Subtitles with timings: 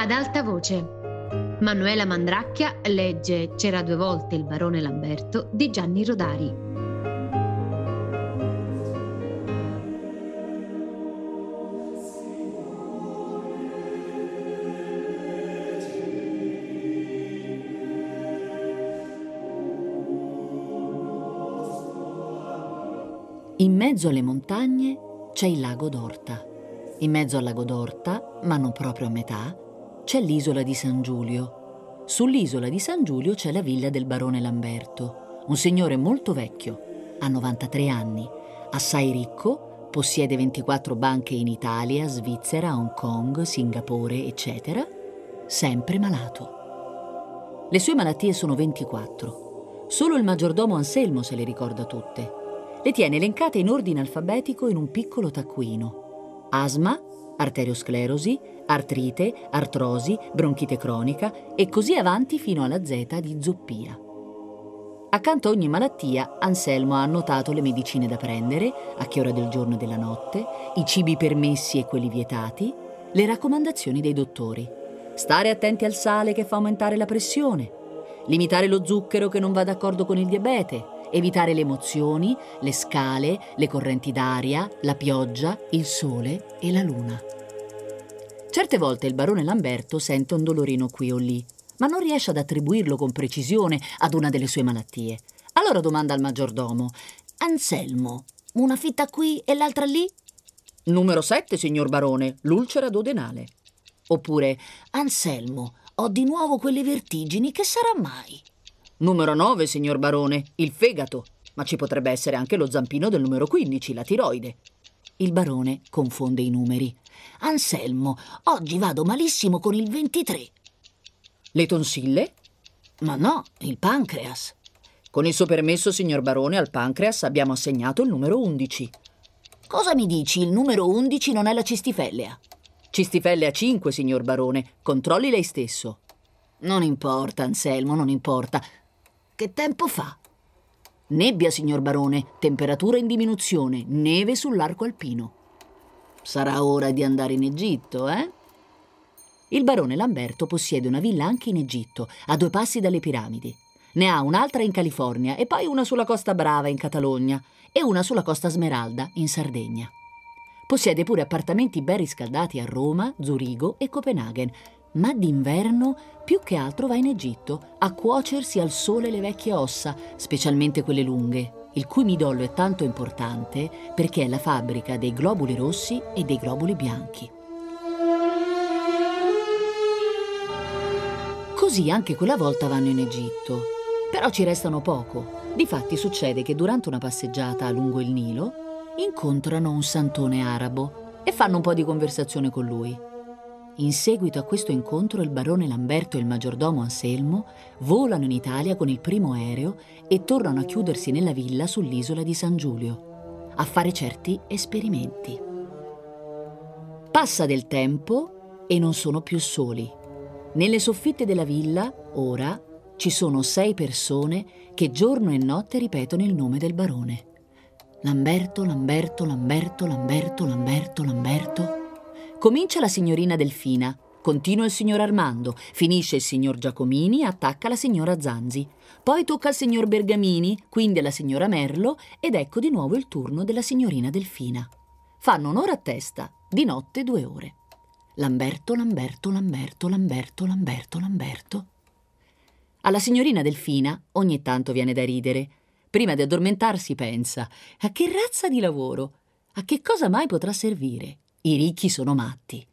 [0.00, 0.82] Ad alta voce.
[1.60, 6.46] Manuela Mandracchia legge C'era due volte il barone Lamberto di Gianni Rodari.
[23.56, 24.98] In mezzo alle montagne
[25.34, 26.42] c'è il lago d'Orta.
[27.00, 29.68] In mezzo al lago d'Orta, ma non proprio a metà,
[30.04, 32.02] c'è l'isola di San Giulio.
[32.06, 36.80] Sull'isola di San Giulio c'è la villa del barone Lamberto, un signore molto vecchio,
[37.18, 38.28] ha 93 anni,
[38.70, 44.86] assai ricco, possiede 24 banche in Italia, Svizzera, Hong Kong, Singapore, eccetera,
[45.46, 46.58] sempre malato.
[47.70, 49.86] Le sue malattie sono 24.
[49.88, 52.32] Solo il maggiordomo Anselmo se le ricorda tutte.
[52.82, 56.48] Le tiene elencate in ordine alfabetico in un piccolo taccuino.
[56.50, 56.98] Asma,
[57.36, 63.98] arteriosclerosi, artrite, artrosi, bronchite cronica e così avanti fino alla Z di zoppia.
[65.12, 69.48] Accanto a ogni malattia, Anselmo ha annotato le medicine da prendere, a che ora del
[69.48, 70.44] giorno e della notte,
[70.76, 72.72] i cibi permessi e quelli vietati,
[73.12, 74.68] le raccomandazioni dei dottori.
[75.14, 77.70] Stare attenti al sale che fa aumentare la pressione,
[78.26, 83.38] limitare lo zucchero che non va d'accordo con il diabete, evitare le emozioni, le scale,
[83.56, 87.20] le correnti d'aria, la pioggia, il sole e la luna.
[88.50, 91.44] Certe volte il barone Lamberto sente un dolorino qui o lì,
[91.78, 95.20] ma non riesce ad attribuirlo con precisione ad una delle sue malattie.
[95.52, 96.90] Allora domanda al maggiordomo:
[97.38, 100.04] Anselmo, una fitta qui e l'altra lì?
[100.84, 103.46] Numero 7, signor barone, l'ulcera duodenale.
[104.08, 104.58] Oppure:
[104.90, 108.42] Anselmo, ho di nuovo quelle vertigini, che sarà mai?
[108.98, 111.24] Numero 9, signor barone, il fegato.
[111.54, 114.56] Ma ci potrebbe essere anche lo zampino del numero 15, la tiroide.
[115.18, 116.96] Il barone confonde i numeri.
[117.40, 120.48] Anselmo, oggi vado malissimo con il 23.
[121.52, 122.34] Le tonsille?
[123.00, 124.54] Ma no, il pancreas.
[125.10, 128.90] Con il suo permesso, signor barone, al pancreas abbiamo assegnato il numero 11.
[129.66, 130.40] Cosa mi dici?
[130.40, 132.38] Il numero 11 non è la cistifellea.
[132.90, 134.74] Cistifellea 5, signor barone.
[134.82, 136.00] Controlli lei stesso.
[136.60, 138.62] Non importa, Anselmo, non importa.
[139.34, 140.16] Che tempo fa?
[141.08, 145.34] Nebbia, signor barone, temperatura in diminuzione, neve sull'arco alpino.
[146.22, 148.30] Sarà ora di andare in Egitto, eh?
[149.48, 153.54] Il barone Lamberto possiede una villa anche in Egitto, a due passi dalle piramidi.
[153.92, 157.42] Ne ha un'altra in California e poi una sulla Costa Brava in Catalogna
[157.72, 159.90] e una sulla Costa Smeralda in Sardegna.
[160.66, 164.52] Possiede pure appartamenti ben riscaldati a Roma, Zurigo e Copenaghen
[164.92, 169.96] ma d'inverno più che altro va in Egitto a cuocersi al sole le vecchie ossa,
[170.16, 175.54] specialmente quelle lunghe, il cui midollo è tanto importante perché è la fabbrica dei globuli
[175.54, 177.30] rossi e dei globuli bianchi.
[181.54, 183.62] Così anche quella volta vanno in Egitto.
[184.10, 185.38] Però ci restano poco.
[185.54, 188.52] Difatti succede che durante una passeggiata lungo il Nilo
[188.96, 193.09] incontrano un santone arabo e fanno un po' di conversazione con lui.
[193.80, 197.46] In seguito a questo incontro il barone Lamberto e il maggiordomo Anselmo
[197.78, 199.76] volano in Italia con il primo aereo
[200.06, 205.40] e tornano a chiudersi nella villa sull'isola di San Giulio, a fare certi esperimenti.
[207.10, 209.90] Passa del tempo e non sono più soli.
[210.52, 212.62] Nelle soffitte della villa, ora,
[212.96, 217.24] ci sono sei persone che giorno e notte ripetono il nome del barone.
[218.02, 221.79] Lamberto, Lamberto, Lamberto, Lamberto, Lamberto, Lamberto.
[222.40, 228.18] Comincia la signorina Delfina, continua il signor Armando, finisce il signor Giacomini, attacca la signora
[228.18, 228.66] Zanzi.
[229.02, 233.44] Poi tocca al signor Bergamini, quindi alla signora Merlo ed ecco di nuovo il turno
[233.44, 234.66] della signorina Delfina.
[235.18, 237.56] Fanno un'ora a testa, di notte due ore.
[238.14, 241.66] Lamberto, Lamberto, Lamberto, Lamberto, Lamberto, Lamberto.
[242.80, 245.46] Alla signorina Delfina ogni tanto viene da ridere.
[245.90, 247.46] Prima di addormentarsi pensa:
[247.80, 249.12] a che razza di lavoro?
[249.56, 251.18] A che cosa mai potrà servire?
[251.42, 252.66] I ricchi sono matti.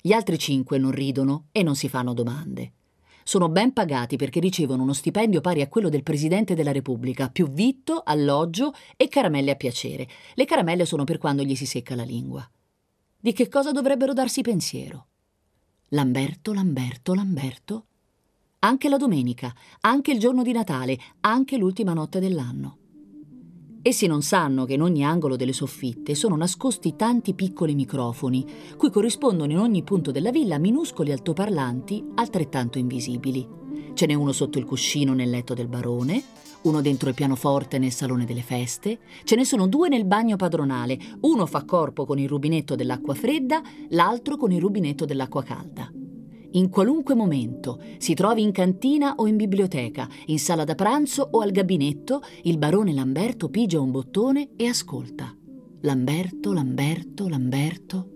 [0.00, 2.72] Gli altri cinque non ridono e non si fanno domande.
[3.22, 7.48] Sono ben pagati perché ricevono uno stipendio pari a quello del Presidente della Repubblica, più
[7.48, 10.08] vitto, alloggio e caramelle a piacere.
[10.34, 12.44] Le caramelle sono per quando gli si secca la lingua.
[13.20, 15.06] Di che cosa dovrebbero darsi pensiero?
[15.90, 17.86] Lamberto, Lamberto, Lamberto.
[18.58, 22.78] Anche la domenica, anche il giorno di Natale, anche l'ultima notte dell'anno.
[23.84, 28.46] Essi non sanno che in ogni angolo delle soffitte sono nascosti tanti piccoli microfoni,
[28.76, 33.44] cui corrispondono in ogni punto della villa minuscoli altoparlanti altrettanto invisibili.
[33.94, 36.22] Ce n'è uno sotto il cuscino nel letto del barone,
[36.62, 40.96] uno dentro il pianoforte nel salone delle feste, ce ne sono due nel bagno padronale,
[41.22, 45.90] uno fa corpo con il rubinetto dell'acqua fredda, l'altro con il rubinetto dell'acqua calda.
[46.52, 51.40] In qualunque momento, si trovi in cantina o in biblioteca, in sala da pranzo o
[51.40, 55.34] al gabinetto, il barone Lamberto pigia un bottone e ascolta.
[55.80, 58.08] Lamberto, Lamberto, Lamberto.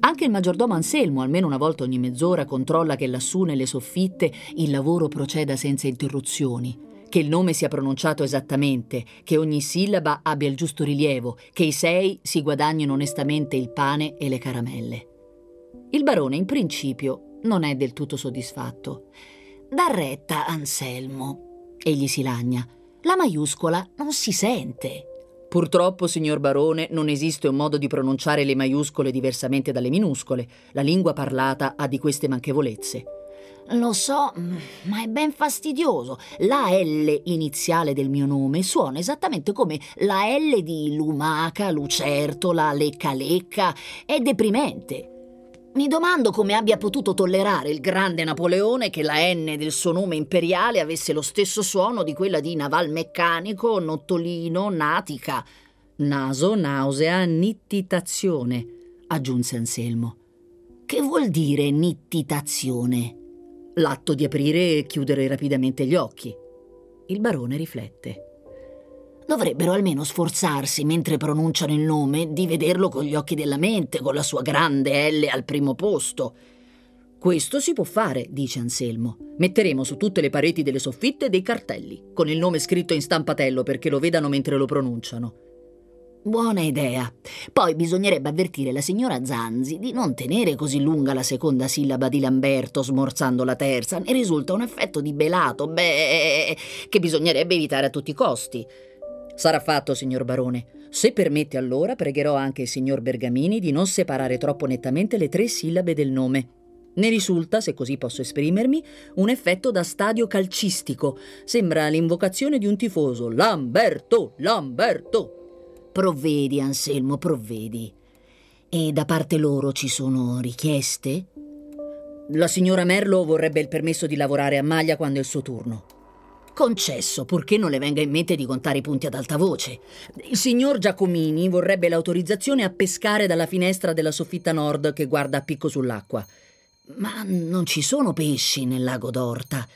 [0.00, 4.70] Anche il maggiordomo Anselmo, almeno una volta ogni mezz'ora, controlla che lassù nelle soffitte il
[4.70, 6.76] lavoro proceda senza interruzioni,
[7.10, 11.72] che il nome sia pronunciato esattamente, che ogni sillaba abbia il giusto rilievo, che i
[11.72, 15.06] sei si guadagnino onestamente il pane e le caramelle.
[15.90, 19.08] Il barone, in principio, non è del tutto soddisfatto.
[19.70, 21.74] Da retta, Anselmo.
[21.78, 22.66] Egli si lagna.
[23.02, 25.06] La maiuscola non si sente.
[25.48, 30.46] Purtroppo, signor barone, non esiste un modo di pronunciare le maiuscole diversamente dalle minuscole.
[30.72, 33.04] La lingua parlata ha di queste manchevolezze.
[33.70, 34.32] Lo so,
[34.84, 36.18] ma è ben fastidioso.
[36.38, 43.12] La L iniziale del mio nome suona esattamente come la L di lumaca, lucertola, lecca
[43.12, 43.74] lecca.
[44.04, 45.09] È deprimente.
[45.72, 50.16] Mi domando come abbia potuto tollerare il grande Napoleone che la N del suo nome
[50.16, 55.44] imperiale avesse lo stesso suono di quella di navalmeccanico, nottolino, natica.
[55.96, 58.66] Naso, nausea, nittitazione,
[59.06, 60.16] aggiunse Anselmo.
[60.86, 63.16] Che vuol dire nittitazione?
[63.74, 66.34] L'atto di aprire e chiudere rapidamente gli occhi.
[67.06, 68.29] Il barone riflette.
[69.26, 74.14] Dovrebbero almeno sforzarsi, mentre pronunciano il nome, di vederlo con gli occhi della mente, con
[74.14, 76.34] la sua grande L al primo posto.
[77.18, 79.16] Questo si può fare, dice Anselmo.
[79.36, 83.62] Metteremo su tutte le pareti delle soffitte dei cartelli, con il nome scritto in stampatello
[83.62, 85.34] perché lo vedano mentre lo pronunciano.
[86.22, 87.10] Buona idea.
[87.50, 92.20] Poi bisognerebbe avvertire la signora Zanzi di non tenere così lunga la seconda sillaba di
[92.20, 93.98] Lamberto smorzando la terza.
[93.98, 96.56] Ne risulta un effetto di belato, beh,
[96.90, 98.66] che bisognerebbe evitare a tutti i costi.
[99.40, 100.66] Sarà fatto, signor barone.
[100.90, 105.48] Se permette allora, pregherò anche il signor Bergamini di non separare troppo nettamente le tre
[105.48, 106.48] sillabe del nome.
[106.96, 108.84] Ne risulta, se così posso esprimermi,
[109.14, 111.16] un effetto da stadio calcistico.
[111.46, 113.30] Sembra l'invocazione di un tifoso.
[113.30, 115.88] Lamberto, Lamberto.
[115.90, 117.90] Provvedi, Anselmo, provvedi.
[118.68, 121.24] E da parte loro ci sono richieste?
[122.32, 125.99] La signora Merlo vorrebbe il permesso di lavorare a maglia quando è il suo turno.
[126.60, 129.80] Concesso, purché non le venga in mente di contare i punti ad alta voce.
[130.28, 135.40] Il signor Giacomini vorrebbe l'autorizzazione a pescare dalla finestra della soffitta nord che guarda a
[135.40, 136.22] picco sull'acqua.
[136.96, 139.66] Ma non ci sono pesci nel lago d'Orta.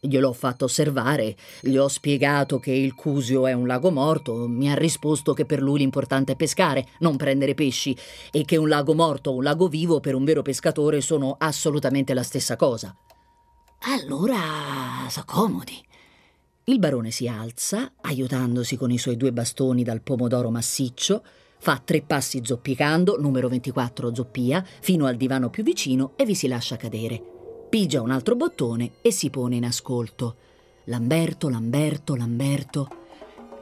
[0.00, 4.74] Gliel'ho fatto osservare, gli ho spiegato che il Cusio è un lago morto, mi ha
[4.74, 7.96] risposto che per lui l'importante è pescare, non prendere pesci,
[8.32, 12.14] e che un lago morto o un lago vivo per un vero pescatore sono assolutamente
[12.14, 12.92] la stessa cosa.
[13.82, 15.90] Allora, s'accomodi.
[16.66, 21.24] Il barone si alza, aiutandosi con i suoi due bastoni dal pomodoro massiccio,
[21.58, 26.46] fa tre passi zoppicando, numero 24 zoppia, fino al divano più vicino e vi si
[26.46, 27.20] lascia cadere.
[27.68, 30.36] Pigia un altro bottone e si pone in ascolto.
[30.84, 32.88] Lamberto, Lamberto, Lamberto.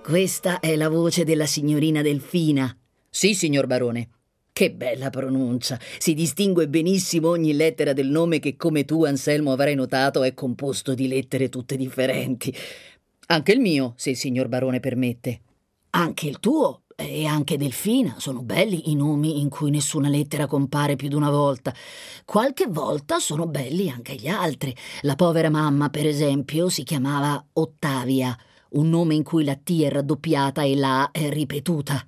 [0.03, 2.77] Questa è la voce della signorina Delfina.
[3.09, 4.11] Sì, signor barone.
[4.53, 5.79] Che bella pronuncia!
[5.99, 10.93] Si distingue benissimo ogni lettera del nome che, come tu, Anselmo, avrai notato, è composto
[10.93, 12.55] di lettere tutte differenti.
[13.33, 15.41] Anche il mio, se il signor barone permette.
[15.91, 20.97] Anche il tuo e anche Delfina sono belli i nomi in cui nessuna lettera compare
[20.97, 21.73] più di una volta.
[22.25, 24.75] Qualche volta sono belli anche gli altri.
[25.03, 28.37] La povera mamma, per esempio, si chiamava Ottavia,
[28.71, 32.05] un nome in cui la T è raddoppiata e la è ripetuta.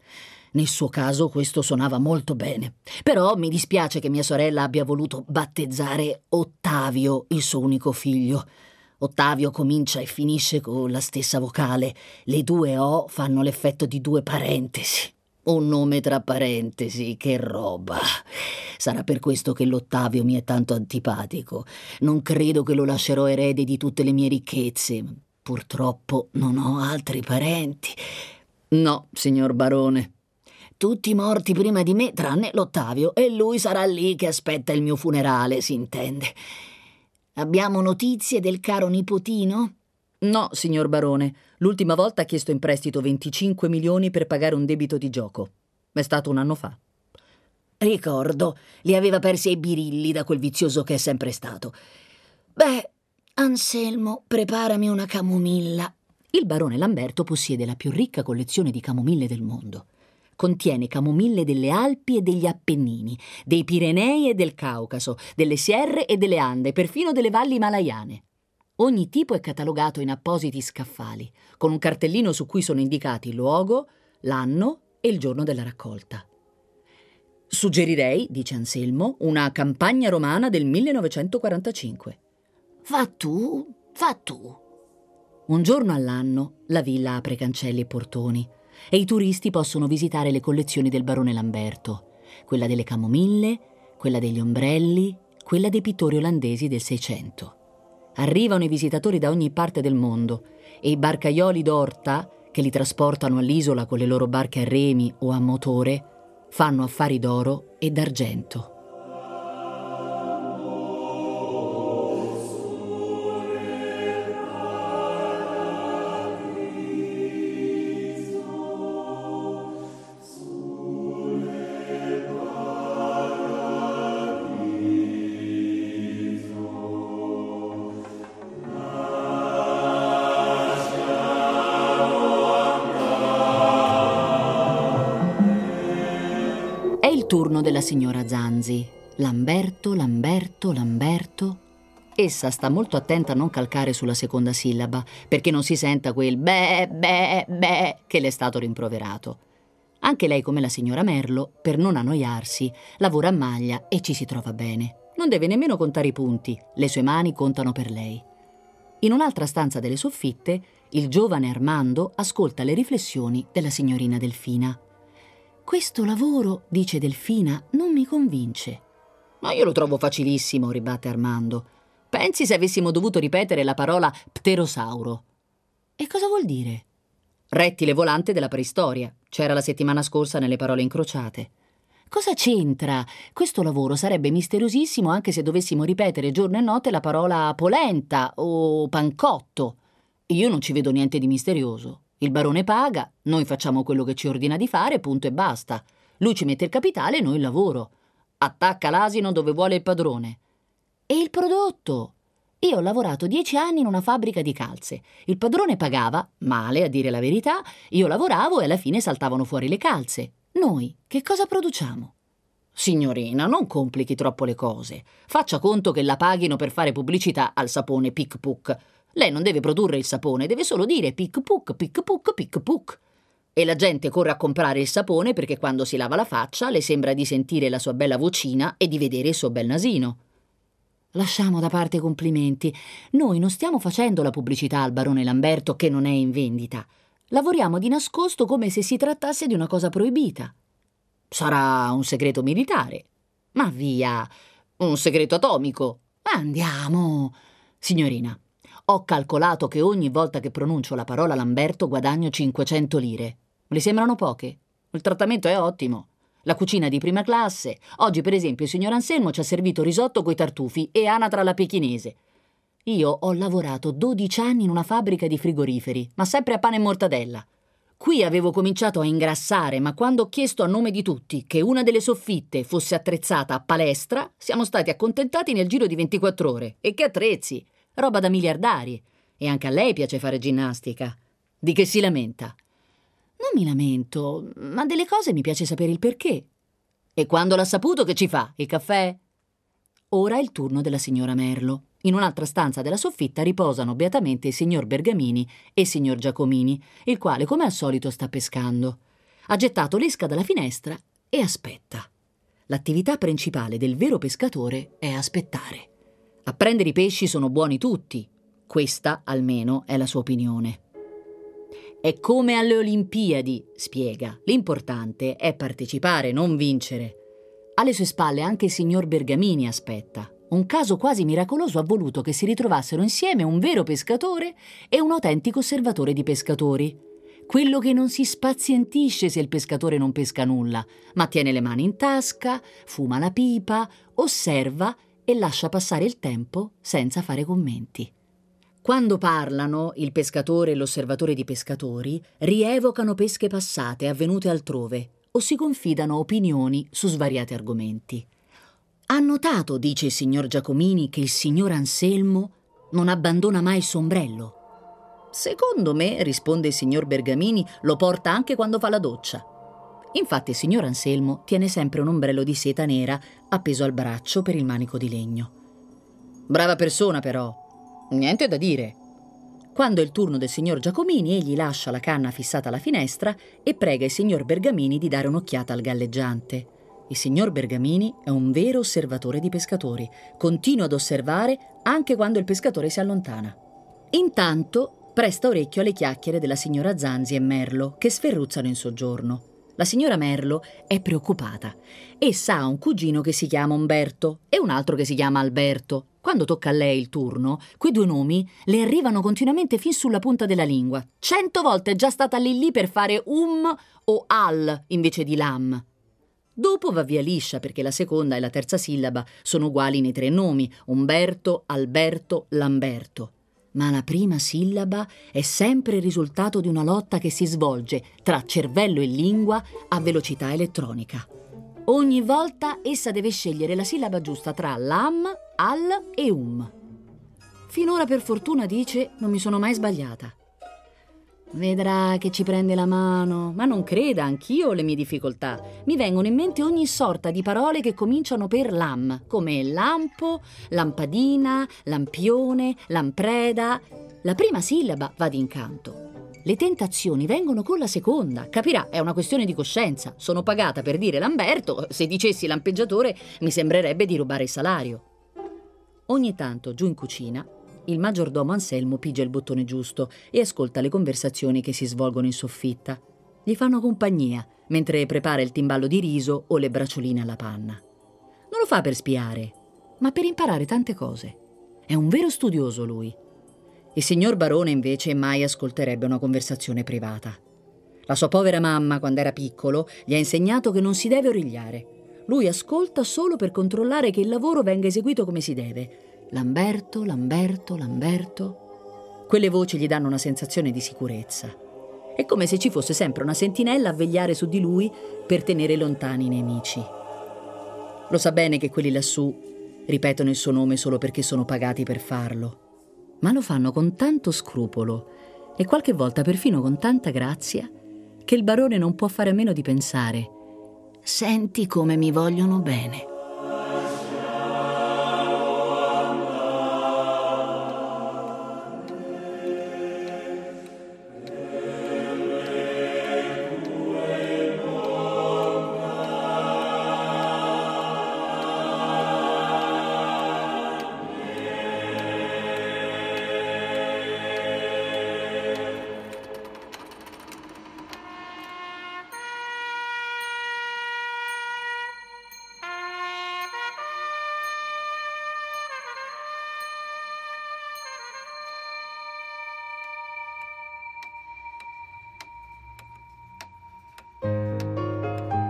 [0.54, 2.74] Nel suo caso questo suonava molto bene.
[3.04, 8.44] Però mi dispiace che mia sorella abbia voluto battezzare Ottavio, il suo unico figlio.
[9.02, 11.92] Ottavio comincia e finisce con la stessa vocale.
[12.24, 15.12] Le due O fanno l'effetto di due parentesi.
[15.44, 17.98] Un nome tra parentesi, che roba.
[18.78, 21.64] Sarà per questo che l'Ottavio mi è tanto antipatico.
[22.00, 25.04] Non credo che lo lascerò erede di tutte le mie ricchezze.
[25.42, 27.88] Purtroppo non ho altri parenti.
[28.68, 30.12] No, signor barone.
[30.76, 34.94] Tutti morti prima di me, tranne l'Ottavio, e lui sarà lì che aspetta il mio
[34.94, 36.26] funerale, si intende.
[37.34, 39.74] Abbiamo notizie del caro nipotino?
[40.18, 41.34] No, signor barone.
[41.58, 45.48] L'ultima volta ha chiesto in prestito 25 milioni per pagare un debito di gioco.
[45.92, 46.76] È stato un anno fa.
[47.78, 51.72] Ricordo, li aveva persi ai birilli da quel vizioso che è sempre stato.
[52.52, 52.90] Beh,
[53.34, 55.92] Anselmo, preparami una camomilla.
[56.32, 59.86] Il barone Lamberto possiede la più ricca collezione di camomille del mondo.
[60.36, 66.16] Contiene camomille delle Alpi e degli Appennini, dei Pirenei e del Caucaso, delle Sierre e
[66.16, 68.24] delle Ande, perfino delle valli himalayane.
[68.76, 73.36] Ogni tipo è catalogato in appositi scaffali, con un cartellino su cui sono indicati il
[73.36, 73.86] luogo,
[74.22, 76.26] l'anno e il giorno della raccolta.
[77.46, 82.18] Suggerirei, dice Anselmo, una campagna romana del 1945.
[82.82, 84.60] Fa tu, fa tu.
[85.46, 88.48] Un giorno all'anno la villa apre cancelli e portoni
[88.90, 93.58] e i turisti possono visitare le collezioni del barone Lamberto, quella delle camomille,
[93.96, 97.56] quella degli ombrelli, quella dei pittori olandesi del Seicento.
[98.16, 100.44] Arrivano i visitatori da ogni parte del mondo
[100.80, 105.30] e i barcaioli d'orta, che li trasportano all'isola con le loro barche a remi o
[105.30, 106.04] a motore,
[106.50, 108.81] fanno affari d'oro e d'argento.
[137.32, 138.86] Turno della signora Zanzi.
[139.16, 141.58] Lamberto, Lamberto, Lamberto.
[142.14, 146.36] Essa sta molto attenta a non calcare sulla seconda sillaba, perché non si senta quel
[146.36, 149.38] beh, beh, beh che le è stato rimproverato.
[150.00, 154.26] Anche lei, come la signora Merlo, per non annoiarsi, lavora a maglia e ci si
[154.26, 155.12] trova bene.
[155.16, 158.22] Non deve nemmeno contare i punti, le sue mani contano per lei.
[158.98, 160.60] In un'altra stanza delle soffitte,
[160.90, 164.78] il giovane Armando ascolta le riflessioni della signorina Delfina.
[165.64, 168.80] Questo lavoro, dice Delfina, non mi convince.
[169.40, 171.64] Ma io lo trovo facilissimo, ribatte Armando.
[172.10, 175.24] Pensi se avessimo dovuto ripetere la parola pterosauro.
[175.96, 176.84] E cosa vuol dire?
[177.48, 179.14] Rettile volante della preistoria.
[179.28, 181.50] C'era la settimana scorsa nelle parole incrociate.
[182.08, 183.02] Cosa c'entra?
[183.32, 188.88] Questo lavoro sarebbe misteriosissimo anche se dovessimo ripetere giorno e notte la parola polenta o
[188.88, 189.76] pancotto.
[190.26, 192.01] Io non ci vedo niente di misterioso.
[192.22, 195.82] Il barone paga, noi facciamo quello che ci ordina di fare, punto e basta.
[196.18, 197.90] Lui ci mette il capitale e noi il lavoro.
[198.38, 200.38] Attacca l'asino dove vuole il padrone.
[201.04, 202.14] E il prodotto?
[202.60, 205.02] Io ho lavorato dieci anni in una fabbrica di calze.
[205.24, 209.66] Il padrone pagava, male a dire la verità, io lavoravo e alla fine saltavano fuori
[209.66, 210.32] le calze.
[210.52, 212.14] Noi che cosa produciamo?
[212.70, 215.02] Signorina, non complichi troppo le cose.
[215.26, 218.76] Faccia conto che la paghino per fare pubblicità al sapone Pic Puc.
[219.14, 222.98] Lei non deve produrre il sapone, deve solo dire pic puc, pic puc, pic puc.
[223.52, 226.80] E la gente corre a comprare il sapone perché quando si lava la faccia le
[226.80, 230.16] sembra di sentire la sua bella vocina e di vedere il suo bel nasino.
[231.12, 232.74] Lasciamo da parte i complimenti.
[233.12, 236.86] Noi non stiamo facendo la pubblicità al barone Lamberto che non è in vendita.
[237.26, 240.54] Lavoriamo di nascosto come se si trattasse di una cosa proibita.
[241.28, 243.06] Sarà un segreto militare.
[243.52, 244.26] Ma via,
[244.76, 246.00] un segreto atomico.
[246.22, 247.34] Andiamo.
[247.78, 248.38] Signorina,
[248.92, 253.36] ho calcolato che ogni volta che pronuncio la parola Lamberto guadagno 500 lire.
[253.66, 254.58] Le sembrano poche?
[254.90, 256.08] Il trattamento è ottimo.
[256.42, 257.78] La cucina di prima classe.
[257.98, 261.54] Oggi, per esempio, il signor Anselmo ci ha servito risotto coi tartufi e anatra alla
[261.54, 262.14] pechinese.
[262.84, 266.80] Io ho lavorato 12 anni in una fabbrica di frigoriferi, ma sempre a pane e
[266.80, 267.46] mortadella.
[267.96, 271.82] Qui avevo cominciato a ingrassare, ma quando ho chiesto a nome di tutti che una
[271.82, 276.76] delle soffitte fosse attrezzata a palestra, siamo stati accontentati nel giro di 24 ore.
[276.80, 277.64] E che attrezzi!
[277.94, 279.02] Roba da miliardari.
[279.36, 281.16] E anche a lei piace fare ginnastica.
[281.58, 282.54] Di che si lamenta?
[283.38, 286.44] Non mi lamento, ma delle cose mi piace sapere il perché.
[287.14, 288.52] E quando l'ha saputo che ci fa?
[288.56, 289.16] Il caffè?
[290.10, 291.84] Ora è il turno della signora Merlo.
[292.02, 297.18] In un'altra stanza della soffitta riposano beatamente il signor Bergamini e il signor Giacomini, il
[297.18, 298.98] quale, come al solito, sta pescando.
[299.46, 302.08] Ha gettato l'esca dalla finestra e aspetta.
[302.66, 305.91] L'attività principale del vero pescatore è aspettare.
[306.44, 308.28] A prendere i pesci sono buoni tutti.
[308.66, 310.80] Questa, almeno, è la sua opinione.
[312.00, 314.40] È come alle Olimpiadi, spiega.
[314.46, 317.16] L'importante è partecipare, non vincere.
[317.74, 320.28] Alle sue spalle anche il signor Bergamini aspetta.
[320.48, 324.56] Un caso quasi miracoloso ha voluto che si ritrovassero insieme un vero pescatore
[324.88, 326.98] e un autentico osservatore di pescatori.
[327.46, 330.84] Quello che non si spazientisce se il pescatore non pesca nulla,
[331.14, 334.94] ma tiene le mani in tasca, fuma la pipa, osserva
[335.32, 338.10] e lascia passare il tempo senza fare commenti.
[338.82, 345.56] Quando parlano, il pescatore e l'osservatore di pescatori rievocano pesche passate avvenute altrove o si
[345.56, 348.26] confidano opinioni su svariati argomenti.
[349.06, 352.50] Ha notato, dice il signor Giacomini, che il signor Anselmo
[352.90, 354.56] non abbandona mai il sombrello?
[355.30, 359.51] Secondo me, risponde il signor Bergamini, lo porta anche quando fa la doccia.
[360.12, 364.54] Infatti il signor Anselmo tiene sempre un ombrello di seta nera appeso al braccio per
[364.54, 365.50] il manico di legno.
[366.46, 367.54] Brava persona però.
[368.10, 368.96] Niente da dire.
[369.72, 373.74] Quando è il turno del signor Giacomini, egli lascia la canna fissata alla finestra e
[373.74, 376.66] prega il signor Bergamini di dare un'occhiata al galleggiante.
[377.08, 380.08] Il signor Bergamini è un vero osservatore di pescatori.
[380.36, 383.56] Continua ad osservare anche quando il pescatore si allontana.
[384.10, 389.51] Intanto presta orecchio alle chiacchiere della signora Zanzi e Merlo, che sferruzzano in soggiorno.
[389.76, 391.74] La signora Merlo è preoccupata.
[392.18, 396.06] Essa ha un cugino che si chiama Umberto e un altro che si chiama Alberto.
[396.20, 400.44] Quando tocca a lei il turno, quei due nomi le arrivano continuamente fin sulla punta
[400.46, 401.04] della lingua.
[401.18, 403.74] Cento volte è già stata lì lì per fare um
[404.04, 405.84] o al invece di lam.
[406.52, 410.28] Dopo va via liscia perché la seconda e la terza sillaba sono uguali nei tre
[410.28, 413.32] nomi, Umberto, Alberto, Lamberto.
[413.72, 418.44] Ma la prima sillaba è sempre il risultato di una lotta che si svolge tra
[418.44, 421.26] cervello e lingua a velocità elettronica.
[421.86, 425.24] Ogni volta essa deve scegliere la sillaba giusta tra lam,
[425.56, 426.70] al e um.
[427.68, 430.34] Finora per fortuna dice non mi sono mai sbagliata.
[431.54, 435.62] Vedrà che ci prende la mano, ma non creda, anch'io ho le mie difficoltà.
[435.84, 440.40] Mi vengono in mente ogni sorta di parole che cominciano per lam, come lampo,
[440.70, 443.78] lampadina, lampione, lampreda.
[444.22, 446.10] La prima sillaba va d'incanto.
[446.44, 448.48] Le tentazioni vengono con la seconda.
[448.48, 450.14] Capirà, è una questione di coscienza.
[450.16, 455.02] Sono pagata per dire Lamberto, se dicessi lampeggiatore mi sembrerebbe di rubare il salario.
[456.06, 457.46] Ogni tanto, giù in cucina,
[457.86, 462.32] il maggiordomo Anselmo pigia il bottone giusto e ascolta le conversazioni che si svolgono in
[462.32, 463.00] soffitta.
[463.42, 467.72] Gli fanno compagnia mentre prepara il timballo di riso o le braccioline alla panna.
[467.72, 469.52] Non lo fa per spiare,
[469.98, 471.36] ma per imparare tante cose.
[471.84, 473.14] È un vero studioso lui.
[473.94, 477.36] Il signor barone invece mai ascolterebbe una conversazione privata.
[478.04, 481.86] La sua povera mamma, quando era piccolo, gli ha insegnato che non si deve origliare.
[482.26, 487.76] Lui ascolta solo per controllare che il lavoro venga eseguito come si deve Lamberto, Lamberto,
[487.76, 489.24] Lamberto.
[489.28, 491.54] Quelle voci gli danno una sensazione di sicurezza.
[492.16, 494.90] È come se ci fosse sempre una sentinella a vegliare su di lui
[495.26, 496.82] per tenere lontani i nemici.
[498.08, 502.00] Lo sa bene che quelli lassù ripetono il suo nome solo perché sono pagati per
[502.00, 502.58] farlo,
[503.20, 507.70] ma lo fanno con tanto scrupolo e qualche volta perfino con tanta grazia
[508.24, 510.40] che il barone non può fare a meno di pensare
[511.04, 513.11] Senti come mi vogliono bene.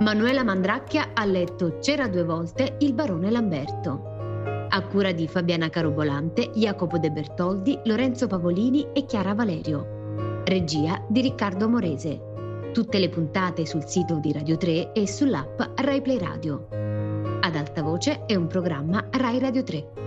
[0.02, 4.66] Manuela Mandracchia ha letto C'era due volte il barone Lamberto.
[4.68, 10.42] A cura di Fabiana Carobolante, Jacopo De Bertoldi, Lorenzo Pavolini e Chiara Valerio.
[10.44, 12.70] Regia di Riccardo Morese.
[12.72, 16.66] Tutte le puntate sul sito di Radio 3 e sull'app Rai Play Radio.
[17.40, 20.01] Ad alta voce è un programma Rai Radio 3.